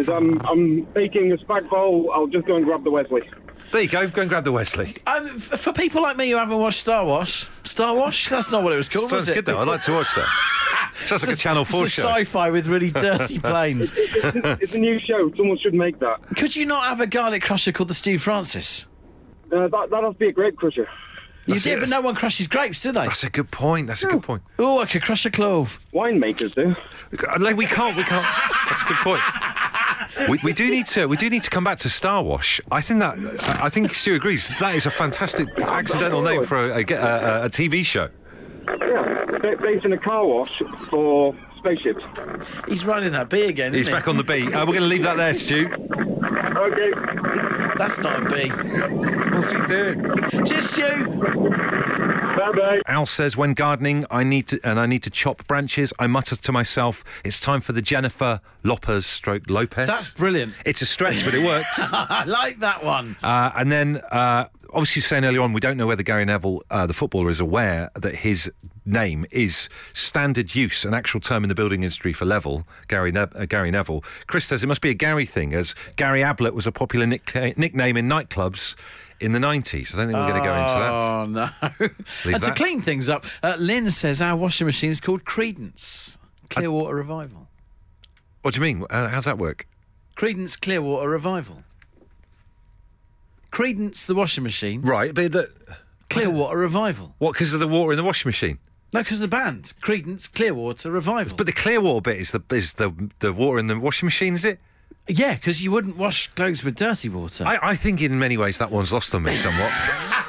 yeah, 0.00 0.14
I'm, 0.16 0.40
I'm 0.46 0.80
baking 0.94 1.32
a 1.32 1.36
spag 1.36 1.68
bowl. 1.70 2.10
I'll 2.14 2.26
just 2.26 2.46
go 2.46 2.56
and 2.56 2.64
grab 2.64 2.84
the 2.84 2.90
Wesley. 2.90 3.22
There 3.72 3.82
you 3.82 3.88
go. 3.88 4.06
Go 4.08 4.22
and 4.22 4.28
grab 4.28 4.44
the 4.44 4.52
Wesley. 4.52 4.96
Um, 5.06 5.26
f- 5.28 5.58
for 5.60 5.72
people 5.72 6.02
like 6.02 6.16
me 6.16 6.30
who 6.30 6.36
haven't 6.36 6.58
watched 6.58 6.80
Star 6.80 7.04
Wars, 7.06 7.46
Star 7.64 7.94
Wars? 7.94 8.28
That's 8.28 8.52
not 8.52 8.62
what 8.62 8.72
it 8.72 8.76
was 8.76 8.88
called, 8.90 9.08
Sounds 9.10 9.22
was 9.22 9.28
it? 9.30 9.34
good 9.34 9.46
though. 9.46 9.58
I'd 9.58 9.68
like 9.68 9.82
to 9.84 9.92
watch 9.92 10.14
that. 10.14 10.28
Sounds 11.06 11.26
like 11.26 11.34
a 11.36 11.38
Channel 11.38 11.64
4 11.64 11.86
it's 11.86 11.98
a 11.98 12.00
show. 12.02 12.08
sci-fi 12.08 12.50
with 12.50 12.66
really 12.66 12.90
dirty 12.90 13.38
planes. 13.40 13.92
It's 13.96 14.74
a 14.74 14.78
new 14.78 14.98
show. 15.00 15.32
Someone 15.36 15.56
should 15.58 15.72
make 15.74 15.98
that. 16.00 16.20
Could 16.36 16.54
you 16.54 16.66
not 16.66 16.84
have 16.84 17.00
a 17.00 17.06
garlic 17.06 17.42
crusher 17.42 17.72
called 17.72 17.88
the 17.88 17.94
Steve 17.94 18.20
Francis? 18.22 18.86
Uh, 19.50 19.68
that 19.68 19.88
that 19.90 20.02
has 20.04 20.12
to 20.14 20.18
be 20.18 20.28
a 20.28 20.32
grape 20.32 20.56
crusher. 20.56 20.86
You 21.46 21.54
That's 21.54 21.64
did, 21.64 21.78
it. 21.78 21.80
but 21.80 21.88
no 21.88 22.00
one 22.02 22.14
crushes 22.14 22.46
grapes, 22.46 22.80
do 22.82 22.92
they? 22.92 23.04
That's 23.06 23.24
a 23.24 23.30
good 23.30 23.50
point. 23.50 23.88
That's 23.88 24.04
a 24.04 24.06
good 24.06 24.22
point. 24.22 24.42
Oh, 24.60 24.78
I 24.78 24.86
could 24.86 25.02
crush 25.02 25.26
a 25.26 25.30
clove. 25.30 25.80
Winemakers 25.92 26.54
do. 26.54 26.76
Uh, 27.26 27.38
like, 27.40 27.56
We 27.56 27.66
can't. 27.66 27.96
We 27.96 28.04
can't. 28.04 28.24
That's 28.68 28.82
a 28.82 28.84
good 28.84 28.96
point. 28.98 29.20
We, 30.28 30.38
we 30.44 30.52
do 30.52 30.70
need 30.70 30.86
to. 30.86 31.06
We 31.06 31.16
do 31.16 31.30
need 31.30 31.42
to 31.42 31.50
come 31.50 31.64
back 31.64 31.78
to 31.78 31.90
Star 31.90 32.22
Wash. 32.22 32.60
I 32.70 32.80
think 32.80 33.00
that. 33.00 33.16
I 33.48 33.66
I 33.66 33.68
think 33.68 33.94
Stu 33.94 34.14
agrees. 34.14 34.50
That 34.60 34.74
is 34.74 34.86
a 34.86 34.90
fantastic 34.90 35.48
accidental 35.60 36.22
name 36.22 36.44
for 36.44 36.70
a, 36.70 36.76
a, 36.78 36.80
a, 36.80 37.44
a 37.44 37.48
TV 37.48 37.84
show. 37.84 38.08
Yeah, 38.68 39.24
ba- 39.40 39.56
based 39.60 39.84
in 39.84 39.92
a 39.92 39.98
car 39.98 40.26
wash 40.26 40.58
for 40.90 41.34
spaceships. 41.58 42.02
He's 42.68 42.84
running 42.84 43.12
that 43.12 43.28
bee 43.28 43.46
again. 43.46 43.72
He's 43.72 43.82
isn't 43.82 43.94
back 43.94 44.08
on 44.08 44.16
the 44.16 44.24
beat. 44.24 44.54
Uh, 44.54 44.60
we're 44.60 44.78
going 44.78 44.80
to 44.80 44.86
leave 44.86 45.02
that 45.02 45.16
there, 45.16 45.34
Stu. 45.34 45.66
Okay. 45.66 46.92
That's 47.78 47.98
not 47.98 48.22
a 48.22 48.34
bee. 48.34 48.48
What's 49.34 49.50
he 49.50 49.60
doing? 49.66 50.44
Just 50.44 50.72
Stu. 50.74 51.08
Bye 52.50 52.58
bye. 52.58 52.80
Al 52.86 53.06
says, 53.06 53.36
when 53.36 53.54
gardening, 53.54 54.04
I 54.10 54.24
need 54.24 54.48
to 54.48 54.60
and 54.64 54.80
I 54.80 54.86
need 54.86 55.02
to 55.04 55.10
chop 55.10 55.46
branches. 55.46 55.92
I 55.98 56.06
mutter 56.06 56.36
to 56.36 56.52
myself, 56.52 57.04
"It's 57.24 57.38
time 57.40 57.60
for 57.60 57.72
the 57.72 57.82
Jennifer 57.82 58.40
Lopez 58.64 59.06
stroke 59.06 59.48
Lopez." 59.48 59.86
That's 59.86 60.10
brilliant. 60.10 60.54
It's 60.64 60.82
a 60.82 60.86
stretch, 60.86 61.24
but 61.24 61.34
it 61.34 61.44
works. 61.44 61.78
I 61.92 62.24
like 62.26 62.60
that 62.60 62.84
one. 62.84 63.16
Uh, 63.22 63.50
and 63.56 63.70
then, 63.70 63.96
uh, 64.10 64.46
obviously, 64.70 65.02
saying 65.02 65.24
earlier 65.24 65.40
on, 65.42 65.52
we 65.52 65.60
don't 65.60 65.76
know 65.76 65.86
whether 65.86 66.02
Gary 66.02 66.24
Neville, 66.24 66.62
uh, 66.70 66.86
the 66.86 66.94
footballer, 66.94 67.30
is 67.30 67.40
aware 67.40 67.90
that 67.94 68.16
his 68.16 68.50
name 68.84 69.24
is 69.30 69.68
standard 69.92 70.56
use, 70.56 70.84
an 70.84 70.92
actual 70.92 71.20
term 71.20 71.44
in 71.44 71.48
the 71.48 71.54
building 71.54 71.84
industry 71.84 72.12
for 72.12 72.24
level. 72.24 72.66
Gary, 72.88 73.12
ne- 73.12 73.20
uh, 73.20 73.46
Gary 73.46 73.70
Neville. 73.70 74.02
Chris 74.26 74.44
says 74.44 74.64
it 74.64 74.66
must 74.66 74.80
be 74.80 74.90
a 74.90 74.94
Gary 74.94 75.24
thing, 75.26 75.52
as 75.54 75.74
Gary 75.94 76.22
Ablett 76.22 76.52
was 76.54 76.66
a 76.66 76.72
popular 76.72 77.06
nick- 77.06 77.32
nickname 77.56 77.96
in 77.96 78.08
nightclubs 78.08 78.74
in 79.22 79.32
the 79.32 79.38
90s. 79.38 79.94
I 79.94 79.98
don't 79.98 80.06
think 80.08 80.18
we're 80.18 80.30
going 80.30 80.42
to 80.42 80.48
go 80.48 80.54
into 80.54 80.72
that. 80.72 80.90
Oh 80.90 81.26
no! 81.26 81.50
Leave 82.24 82.34
and 82.34 82.42
to 82.42 82.48
that. 82.48 82.56
clean 82.56 82.80
things 82.80 83.08
up, 83.08 83.24
uh, 83.42 83.56
Lynn 83.58 83.90
says 83.90 84.20
our 84.20 84.36
washing 84.36 84.66
machine 84.66 84.90
is 84.90 85.00
called 85.00 85.24
Creedence 85.24 86.16
Clearwater 86.50 86.94
Revival. 86.94 87.48
What 88.42 88.54
do 88.54 88.60
you 88.60 88.74
mean? 88.74 88.84
Uh, 88.90 89.08
how's 89.08 89.24
that 89.24 89.38
work? 89.38 89.66
Creedence 90.16 90.60
Clearwater 90.60 91.08
Revival. 91.08 91.62
Creedence 93.50 94.06
the 94.06 94.14
washing 94.14 94.42
machine. 94.44 94.82
Right, 94.82 95.14
but 95.14 95.32
the, 95.32 95.50
Clearwater 96.10 96.56
Revival. 96.56 97.14
what? 97.18 97.32
Because 97.32 97.54
of 97.54 97.60
the 97.60 97.68
water 97.68 97.92
in 97.92 97.96
the 97.96 98.04
washing 98.04 98.28
machine. 98.28 98.58
No, 98.92 99.00
because 99.00 99.18
of 99.18 99.30
the 99.30 99.36
band 99.36 99.72
Creedence 99.82 100.30
Clearwater 100.32 100.90
Revival. 100.90 101.36
But 101.36 101.46
the 101.46 101.52
clear 101.52 101.80
water 101.80 102.02
bit 102.02 102.18
is 102.18 102.32
the 102.32 102.40
is 102.50 102.74
the 102.74 103.10
the 103.20 103.32
water 103.32 103.58
in 103.58 103.66
the 103.66 103.78
washing 103.78 104.06
machine, 104.06 104.34
is 104.34 104.44
it? 104.44 104.60
Yeah, 105.08 105.34
because 105.34 105.62
you 105.62 105.70
wouldn't 105.70 105.96
wash 105.96 106.28
clothes 106.28 106.64
with 106.64 106.76
dirty 106.76 107.08
water. 107.08 107.44
I, 107.46 107.58
I 107.62 107.76
think 107.76 108.00
in 108.00 108.18
many 108.18 108.36
ways 108.36 108.58
that 108.58 108.70
one's 108.70 108.92
lost 108.92 109.14
on 109.14 109.24
me 109.24 109.34
somewhat. 109.34 109.72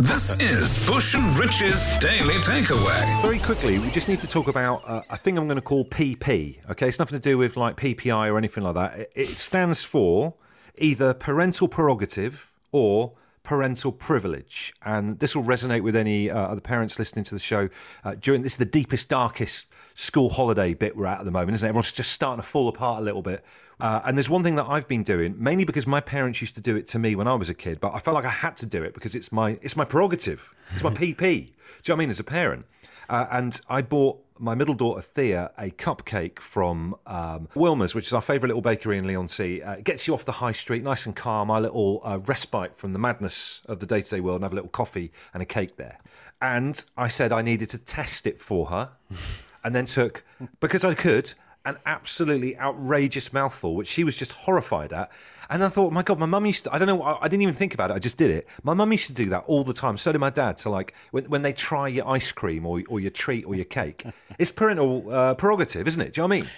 This 0.00 0.38
is 0.38 0.86
Bush 0.86 1.14
and 1.14 1.36
Rich's 1.36 1.90
Daily 1.98 2.34
Takeaway. 2.34 3.20
Very 3.20 3.40
quickly, 3.40 3.80
we 3.80 3.90
just 3.90 4.08
need 4.08 4.20
to 4.20 4.28
talk 4.28 4.46
about 4.46 4.82
uh, 4.86 5.02
a 5.10 5.16
thing 5.16 5.36
I'm 5.36 5.48
going 5.48 5.56
to 5.56 5.60
call 5.60 5.84
PP. 5.84 6.70
Okay, 6.70 6.86
it's 6.86 7.00
nothing 7.00 7.18
to 7.18 7.22
do 7.22 7.36
with 7.36 7.56
like 7.56 7.76
PPI 7.76 8.30
or 8.30 8.38
anything 8.38 8.62
like 8.62 8.74
that. 8.74 8.96
It, 8.96 9.12
it 9.16 9.28
stands 9.30 9.82
for 9.82 10.34
either 10.76 11.14
parental 11.14 11.66
prerogative 11.66 12.52
or 12.70 13.14
parental 13.48 13.90
privilege, 13.90 14.74
and 14.84 15.18
this 15.20 15.34
will 15.34 15.42
resonate 15.42 15.80
with 15.80 15.96
any 15.96 16.30
uh, 16.30 16.38
other 16.38 16.60
parents 16.60 16.98
listening 16.98 17.24
to 17.24 17.34
the 17.34 17.40
show. 17.40 17.70
Uh, 18.04 18.14
during 18.20 18.42
this, 18.42 18.52
is 18.52 18.58
the 18.58 18.66
deepest, 18.66 19.08
darkest 19.08 19.64
school 19.94 20.28
holiday 20.28 20.74
bit 20.74 20.94
we're 20.94 21.06
at 21.06 21.20
at 21.20 21.24
the 21.24 21.30
moment, 21.30 21.54
isn't 21.54 21.66
it? 21.66 21.70
Everyone's 21.70 21.90
just 21.90 22.12
starting 22.12 22.42
to 22.42 22.46
fall 22.46 22.68
apart 22.68 23.00
a 23.00 23.02
little 23.02 23.22
bit. 23.22 23.42
Uh, 23.80 24.02
and 24.04 24.18
there's 24.18 24.28
one 24.28 24.42
thing 24.42 24.56
that 24.56 24.66
I've 24.68 24.86
been 24.86 25.02
doing, 25.02 25.34
mainly 25.38 25.64
because 25.64 25.86
my 25.86 25.98
parents 25.98 26.42
used 26.42 26.56
to 26.56 26.60
do 26.60 26.76
it 26.76 26.86
to 26.88 26.98
me 26.98 27.14
when 27.14 27.26
I 27.26 27.36
was 27.36 27.48
a 27.48 27.54
kid, 27.54 27.80
but 27.80 27.94
I 27.94 28.00
felt 28.00 28.16
like 28.16 28.26
I 28.26 28.30
had 28.30 28.54
to 28.58 28.66
do 28.66 28.82
it 28.82 28.92
because 28.92 29.14
it's 29.14 29.32
my 29.32 29.58
it's 29.62 29.76
my 29.76 29.86
prerogative, 29.86 30.54
it's 30.74 30.82
my 30.82 30.90
PP. 30.90 31.16
Do 31.16 31.24
you 31.24 31.40
know 31.40 31.48
what 31.86 31.90
I 31.90 31.96
mean? 31.96 32.10
As 32.10 32.20
a 32.20 32.24
parent, 32.24 32.66
uh, 33.08 33.26
and 33.30 33.60
I 33.68 33.82
bought 33.82 34.24
my 34.38 34.54
middle 34.54 34.74
daughter 34.74 35.02
Thea 35.02 35.50
a 35.58 35.70
cupcake 35.70 36.38
from 36.38 36.94
um, 37.06 37.48
Wilmer's, 37.54 37.94
which 37.94 38.06
is 38.06 38.12
our 38.12 38.22
favourite 38.22 38.48
little 38.48 38.62
bakery 38.62 38.98
in 38.98 39.06
Leigh-on-Sea. 39.06 39.62
Uh, 39.62 39.72
it 39.72 39.84
gets 39.84 40.06
you 40.06 40.14
off 40.14 40.24
the 40.24 40.32
high 40.32 40.52
street, 40.52 40.82
nice 40.82 41.06
and 41.06 41.16
calm, 41.16 41.50
our 41.50 41.60
little 41.60 42.00
uh, 42.04 42.18
respite 42.26 42.74
from 42.74 42.92
the 42.92 42.98
madness 42.98 43.62
of 43.66 43.80
the 43.80 43.86
day 43.86 44.00
to 44.00 44.10
day 44.10 44.20
world, 44.20 44.36
and 44.36 44.44
have 44.44 44.52
a 44.52 44.56
little 44.56 44.70
coffee 44.70 45.12
and 45.34 45.42
a 45.42 45.46
cake 45.46 45.76
there. 45.76 45.98
And 46.40 46.84
I 46.96 47.08
said 47.08 47.32
I 47.32 47.42
needed 47.42 47.70
to 47.70 47.78
test 47.78 48.26
it 48.26 48.40
for 48.40 48.66
her, 48.66 48.90
and 49.64 49.74
then 49.74 49.86
took 49.86 50.24
because 50.60 50.84
I 50.84 50.94
could 50.94 51.34
an 51.64 51.76
absolutely 51.84 52.56
outrageous 52.58 53.32
mouthful, 53.32 53.74
which 53.74 53.88
she 53.88 54.04
was 54.04 54.16
just 54.16 54.32
horrified 54.32 54.92
at. 54.92 55.10
And 55.50 55.64
I 55.64 55.68
thought, 55.68 55.92
my 55.92 56.02
God, 56.02 56.18
my 56.18 56.26
mum 56.26 56.46
used 56.46 56.64
to, 56.64 56.74
I 56.74 56.78
don't 56.78 56.88
know, 56.88 57.02
I, 57.02 57.24
I 57.24 57.28
didn't 57.28 57.42
even 57.42 57.54
think 57.54 57.74
about 57.74 57.90
it, 57.90 57.94
I 57.94 57.98
just 57.98 58.16
did 58.16 58.30
it. 58.30 58.46
My 58.62 58.74
mum 58.74 58.92
used 58.92 59.06
to 59.06 59.12
do 59.12 59.26
that 59.30 59.44
all 59.46 59.64
the 59.64 59.72
time. 59.72 59.96
So 59.96 60.12
did 60.12 60.18
my 60.18 60.30
dad. 60.30 60.58
So, 60.58 60.70
like, 60.70 60.94
when, 61.10 61.24
when 61.24 61.42
they 61.42 61.52
try 61.52 61.88
your 61.88 62.08
ice 62.08 62.32
cream 62.32 62.66
or, 62.66 62.82
or 62.88 63.00
your 63.00 63.10
treat 63.10 63.44
or 63.46 63.54
your 63.54 63.64
cake, 63.64 64.04
it's 64.38 64.50
parental 64.50 65.10
uh, 65.10 65.34
prerogative, 65.34 65.88
isn't 65.88 66.00
it? 66.00 66.12
Do 66.12 66.20
you 66.20 66.28
know 66.28 66.34
what 66.34 66.38
I 66.38 66.40
mean? 66.42 66.50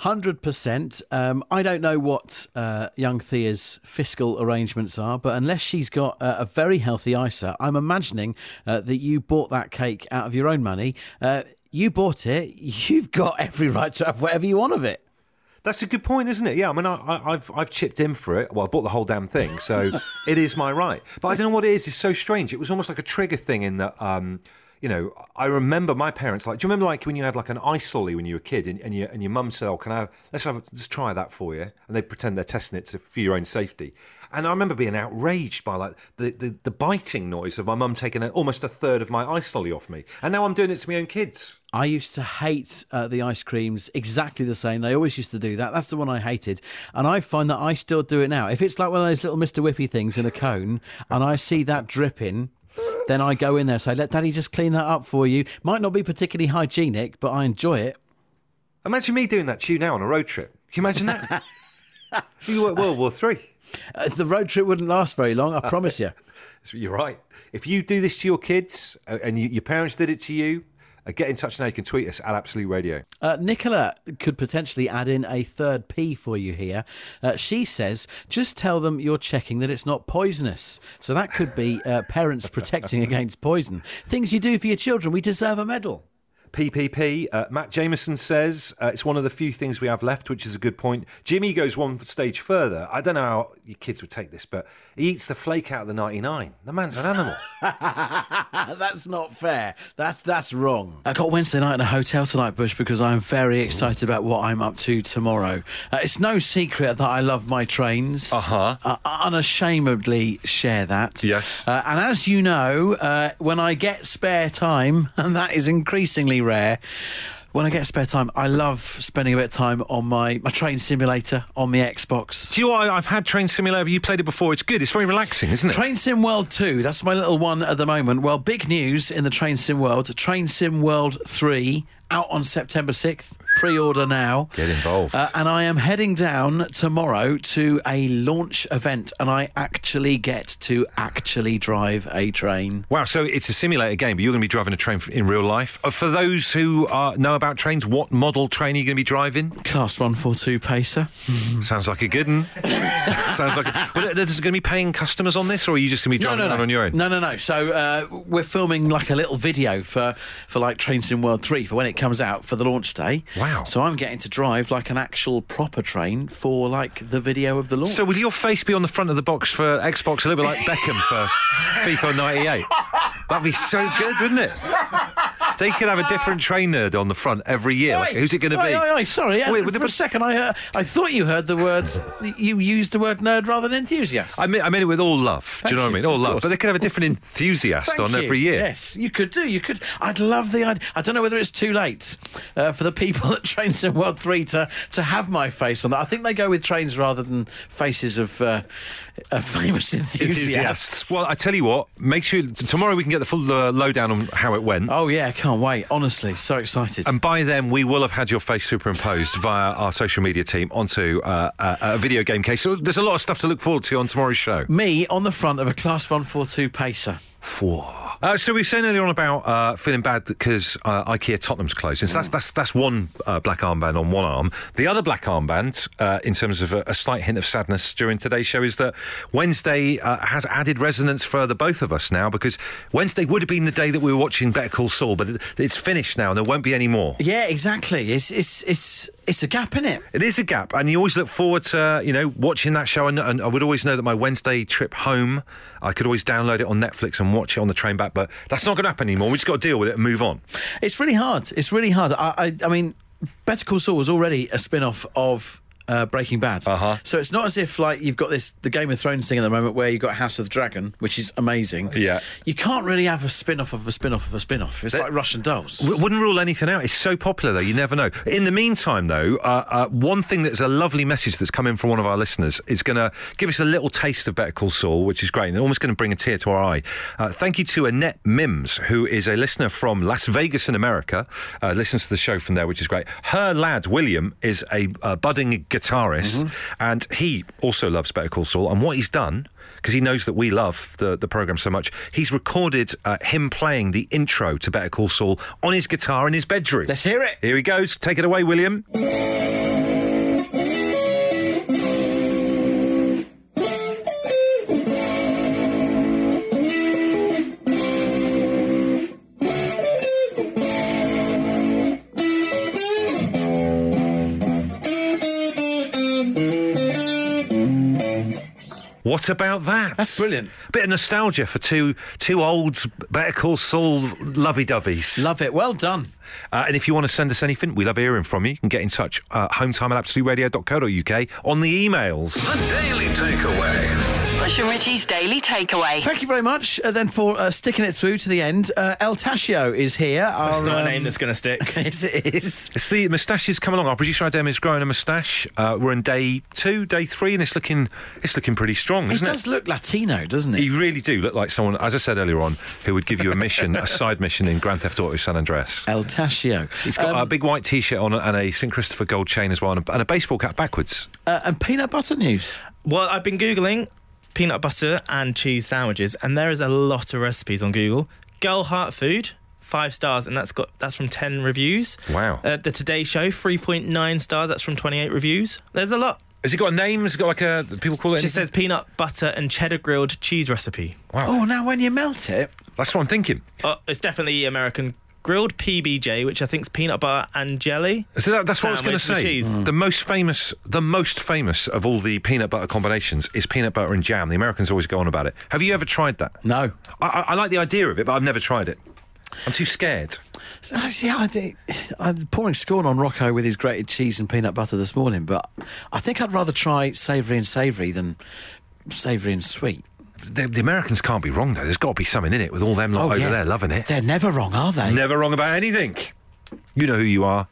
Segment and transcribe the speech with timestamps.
[0.00, 1.00] Hundred percent.
[1.10, 6.20] Um, I don't know what uh, young Thea's fiscal arrangements are, but unless she's got
[6.20, 8.34] uh, a very healthy ISA, I'm imagining
[8.66, 10.96] uh, that you bought that cake out of your own money.
[11.22, 12.56] Uh, you bought it.
[12.58, 15.05] You've got every right to have whatever you want of it.
[15.66, 16.56] That's a good point, isn't it?
[16.56, 18.52] Yeah, I mean, I, I, I've I've chipped in for it.
[18.52, 19.90] Well, I bought the whole damn thing, so
[20.28, 21.02] it is my right.
[21.20, 21.88] But I don't know what it is.
[21.88, 22.52] It's so strange.
[22.52, 24.00] It was almost like a trigger thing in that.
[24.00, 24.38] Um,
[24.80, 26.60] you know, I remember my parents like.
[26.60, 28.42] Do you remember like when you had like an ice lolly when you were a
[28.42, 30.62] kid, and, and your and your mum said, "Oh, can I have, let's have a,
[30.70, 33.92] let's try that for you," and they pretend they're testing it for your own safety.
[34.36, 37.94] And I remember being outraged by like the, the, the biting noise of my mum
[37.94, 40.70] taking a, almost a third of my ice lolly off me, and now I'm doing
[40.70, 41.60] it to my own kids.
[41.72, 44.82] I used to hate uh, the ice creams exactly the same.
[44.82, 45.72] They always used to do that.
[45.72, 46.60] That's the one I hated.
[46.92, 48.48] And I find that I still do it now.
[48.48, 49.62] If it's like one of those little Mr.
[49.62, 52.50] Whippy things in a cone and I see that dripping,
[53.08, 55.46] then I go in there and say, let daddy just clean that up for you.
[55.62, 57.96] Might not be particularly hygienic, but I enjoy it.
[58.84, 60.56] Imagine me doing that to you now on a road trip.
[60.72, 61.42] Can you imagine that?
[62.46, 63.38] you were at World War Three.
[63.94, 66.10] Uh, the road trip wouldn't last very long, I promise you.
[66.72, 67.18] You're right.
[67.52, 70.32] If you do this to your kids uh, and you, your parents did it to
[70.32, 70.64] you,
[71.06, 71.66] uh, get in touch now.
[71.66, 73.02] You can tweet us at Absolute Radio.
[73.22, 76.84] Uh, Nicola could potentially add in a third P for you here.
[77.22, 80.80] Uh, she says, just tell them you're checking that it's not poisonous.
[80.98, 83.82] So that could be uh, parents protecting against poison.
[84.04, 86.04] Things you do for your children, we deserve a medal.
[86.52, 87.26] PPP.
[87.32, 90.46] Uh, Matt Jameson says uh, it's one of the few things we have left, which
[90.46, 91.04] is a good point.
[91.24, 92.88] Jimmy goes one stage further.
[92.90, 95.82] I don't know how your kids would take this, but he eats the flake out
[95.82, 96.54] of the 99.
[96.64, 97.34] The man's an animal.
[97.60, 99.74] that's not fair.
[99.96, 101.00] That's that's wrong.
[101.04, 104.44] I got Wednesday night in a hotel tonight, Bush, because I'm very excited about what
[104.44, 105.62] I'm up to tomorrow.
[105.92, 108.32] Uh, it's no secret that I love my trains.
[108.32, 108.76] Uh-huh.
[108.82, 111.22] Uh, unashamedly share that.
[111.22, 111.66] Yes.
[111.66, 116.40] Uh, and as you know, uh, when I get spare time, and that is increasingly
[116.46, 116.78] rare.
[117.52, 120.50] When I get spare time, I love spending a bit of time on my, my
[120.50, 122.52] train simulator on the Xbox.
[122.52, 122.90] Do you know what?
[122.90, 123.88] I've had Train Simulator.
[123.88, 124.52] You played it before.
[124.52, 124.82] It's good.
[124.82, 125.72] It's very relaxing, isn't it?
[125.72, 128.20] Train Sim World 2, that's my little one at the moment.
[128.20, 130.14] Well, big news in the Train Sim World.
[130.16, 133.32] Train Sim World 3 out on September 6th.
[133.56, 134.50] Pre order now.
[134.54, 135.14] Get involved.
[135.14, 140.58] Uh, and I am heading down tomorrow to a launch event, and I actually get
[140.60, 142.84] to actually drive a train.
[142.90, 145.26] Wow, so it's a simulator game, but you're going to be driving a train in
[145.26, 145.78] real life.
[145.82, 149.00] Uh, for those who uh, know about trains, what model train are you going to
[149.00, 149.48] be driving?
[149.48, 151.08] Class 142 Pacer.
[151.62, 152.44] Sounds like a good one.
[153.30, 153.68] Sounds like.
[153.68, 156.12] A, well, there's going to be paying customers on this, or are you just going
[156.12, 156.92] to be driving around on your own?
[156.92, 157.38] No, no, no.
[157.38, 160.14] So uh, we're filming like a little video for,
[160.46, 163.24] for like Train Sim World 3 for when it comes out for the launch day.
[163.34, 163.45] Wow.
[163.64, 167.68] So I'm getting to drive like an actual proper train for like the video of
[167.68, 167.90] the launch.
[167.90, 170.44] So will your face be on the front of the box for Xbox, a little
[170.44, 171.26] bit like Beckham for
[171.88, 172.64] FIFA 98?
[173.28, 174.52] That'd be so good, wouldn't it?
[175.58, 177.98] They could have a different train nerd on the front every year.
[177.98, 178.74] Like, who's it going to be?
[178.74, 181.56] oi, oi, sorry, uh, Wait, for a second I heard, I thought you heard the
[181.56, 181.98] words.
[182.36, 184.38] you used the word nerd rather than enthusiast.
[184.38, 185.62] I mean, I mean it with all love.
[185.64, 186.04] Do you know what I mean?
[186.04, 186.32] All love.
[186.32, 186.42] course.
[186.42, 188.24] But they could have a different enthusiast Thank on you.
[188.24, 188.58] every year.
[188.58, 189.48] Yes, you could do.
[189.48, 189.80] You could.
[190.00, 190.86] I'd love the idea.
[190.94, 192.16] I don't know whether it's too late
[192.54, 195.90] uh, for the people at Train Sim World Three to to have my face on
[195.92, 196.00] that.
[196.00, 198.62] I think they go with trains rather than faces of uh,
[199.30, 200.22] uh, famous enthusiasts.
[200.22, 201.10] Enthusiasts.
[201.10, 204.10] Well, I tell you what, make sure tomorrow we can get the full uh, lowdown
[204.10, 204.90] on how it went.
[204.90, 205.86] Oh yeah, can't wait.
[205.90, 207.06] Honestly, so excited.
[207.06, 210.70] And by then, we will have had your face superimposed via our social media team
[210.72, 212.60] onto uh, a, a video game case.
[212.60, 214.66] So there's a lot of stuff to look forward to on tomorrow's show.
[214.68, 217.18] Me on the front of a Class One Four Two Pacer.
[218.22, 221.74] Uh, so we were saying earlier on about uh, feeling bad because uh, IKEA Tottenham's
[221.74, 222.08] closing.
[222.08, 224.50] So that's that's that's one uh, black armband on one arm.
[224.76, 228.18] The other black armband, uh, in terms of a, a slight hint of sadness during
[228.18, 228.94] today's show, is that
[229.32, 232.56] Wednesday uh, has added resonance for the both of us now because
[232.92, 235.42] Wednesday would have been the day that we were watching Better Call Saul, but it,
[235.58, 237.16] it's finished now and there won't be any more.
[237.18, 238.12] Yeah, exactly.
[238.12, 240.02] It's it's it's it's a gap in it.
[240.12, 243.08] It is a gap, and you always look forward to you know watching that show.
[243.08, 245.42] And, and I would always know that my Wednesday trip home,
[245.82, 248.05] I could always download it on Netflix and watch it on the train back.
[248.14, 249.30] But that's not going to happen anymore.
[249.30, 250.40] We just got to deal with it and move on.
[250.82, 251.52] It's really hard.
[251.56, 252.12] It's really hard.
[252.12, 252.94] I, I, I mean,
[253.44, 255.60] Better Call Saul was already a spin off of.
[255.88, 256.66] Uh, Breaking Bad.
[256.66, 256.96] Uh-huh.
[257.04, 259.42] So it's not as if like you've got this the Game of Thrones thing at
[259.42, 261.92] the moment where you've got House of the Dragon, which is amazing.
[261.94, 262.20] Yeah.
[262.44, 264.82] You can't really have a spin off of a spin off of a spin off.
[264.82, 265.78] It's like Russian dolls.
[265.78, 266.82] W- wouldn't rule anything out.
[266.82, 267.60] It's so popular, though.
[267.60, 268.10] You never know.
[268.26, 271.76] In the meantime, though, uh, uh, one thing that's a lovely message that's come in
[271.76, 274.52] from one of our listeners is going to give us a little taste of Better
[274.52, 276.82] Call Saul, which is great, and almost going to bring a tear to our eye.
[277.18, 281.26] Uh, thank you to Annette Mims, who is a listener from Las Vegas in America,
[281.62, 283.06] uh, listens to the show from there, which is great.
[283.24, 288.70] Her lad, William, is a, a budding guitarist, and he also loves Better Call Saul.
[288.70, 291.92] And what he's done because he knows that we love the, the program so much.
[292.12, 296.34] He's recorded uh, him playing the intro to Better Call Saul on his guitar in
[296.34, 296.86] his bedroom.
[296.88, 297.38] Let's hear it.
[297.40, 297.96] Here he goes.
[297.96, 298.84] Take it away, William.
[319.16, 319.96] What about that?
[319.96, 320.50] That's brilliant.
[320.68, 325.24] A bit of nostalgia for two two old Better Call Saul lovey-doveys.
[325.24, 325.54] Love it.
[325.54, 326.12] Well done.
[326.52, 328.50] Uh, and if you want to send us anything, we love hearing from you.
[328.50, 332.34] You can get in touch uh, hometime at absoluteradio.co.uk on the emails.
[332.34, 334.15] The Daily Takeaway.
[334.46, 336.00] Bush and Richie's Daily Takeaway.
[336.04, 338.70] Thank you very much uh, then for uh, sticking it through to the end.
[338.76, 340.22] Uh, El Tascio is here.
[340.22, 341.60] Our, It's not a um, name that's going to stick.
[341.76, 342.70] yes, it is.
[342.72, 343.86] It's the moustaches come along.
[343.88, 345.48] Our producer Adam is growing a moustache.
[345.56, 347.88] Uh, we're in day two, day three, and it's looking
[348.22, 349.50] it's looking pretty strong, He isn't does it?
[349.50, 350.62] look Latino, doesn't he?
[350.66, 353.32] You really do look like someone, as I said earlier on, who would give you
[353.32, 355.88] a mission, a side mission in Grand Theft Auto San Andreas.
[355.88, 356.72] El Tascio.
[356.84, 359.60] He's got Um, a big white T-shirt on and a St Christopher gold chain as
[359.60, 361.08] well, and a, and a baseball cap backwards.
[361.26, 362.54] uh, and peanut butter news.
[362.84, 363.88] Well, I've been googling
[364.36, 368.06] peanut butter and cheese sandwiches, and there is a lot of recipes on Google.
[368.40, 371.96] Girl Heart Food, five stars, and that's got that's from ten reviews.
[372.12, 372.40] Wow.
[372.44, 374.50] Uh, the Today Show, three point nine stars.
[374.50, 375.58] That's from twenty eight reviews.
[375.72, 376.22] There's a lot.
[376.42, 377.02] Has it got a name?
[377.04, 378.18] Has it got like a people call it?
[378.18, 380.96] It just says peanut butter and cheddar grilled cheese recipe.
[381.14, 381.26] Wow.
[381.28, 383.40] Oh, now when you melt it, That's what I'm thinking.
[383.64, 384.94] Oh, it's definitely American
[385.26, 388.06] grilled PBJ, which I think is peanut butter and jelly.
[388.16, 389.20] So that, that's what I was going to say.
[389.20, 389.56] cheese.
[389.56, 389.64] Mm.
[389.64, 393.92] The most famous, the most famous of all the peanut butter combinations is peanut butter
[393.92, 394.28] and jam.
[394.28, 395.34] The Americans always go on about it.
[395.48, 396.44] Have you ever tried that?
[396.44, 396.70] no.
[397.00, 398.78] I, I, I like the idea of it, but I've never tried it.
[399.46, 400.16] I'm too scared.
[400.62, 401.56] So, Actually, I did,
[401.98, 405.50] I'm pouring scorn on Rocco with his grated cheese and peanut butter this morning, but
[405.92, 408.14] I think I'd rather try savoury and savoury than
[408.90, 409.84] savoury and sweet.
[410.32, 411.64] The, the Americans can't be wrong though.
[411.64, 413.30] There's got to be something in it with all them lot Oh, over yeah.
[413.30, 413.86] there loving it.
[413.86, 414.92] They're never wrong, are they?
[414.92, 415.96] Never wrong about anything.
[416.74, 417.48] You know who you are.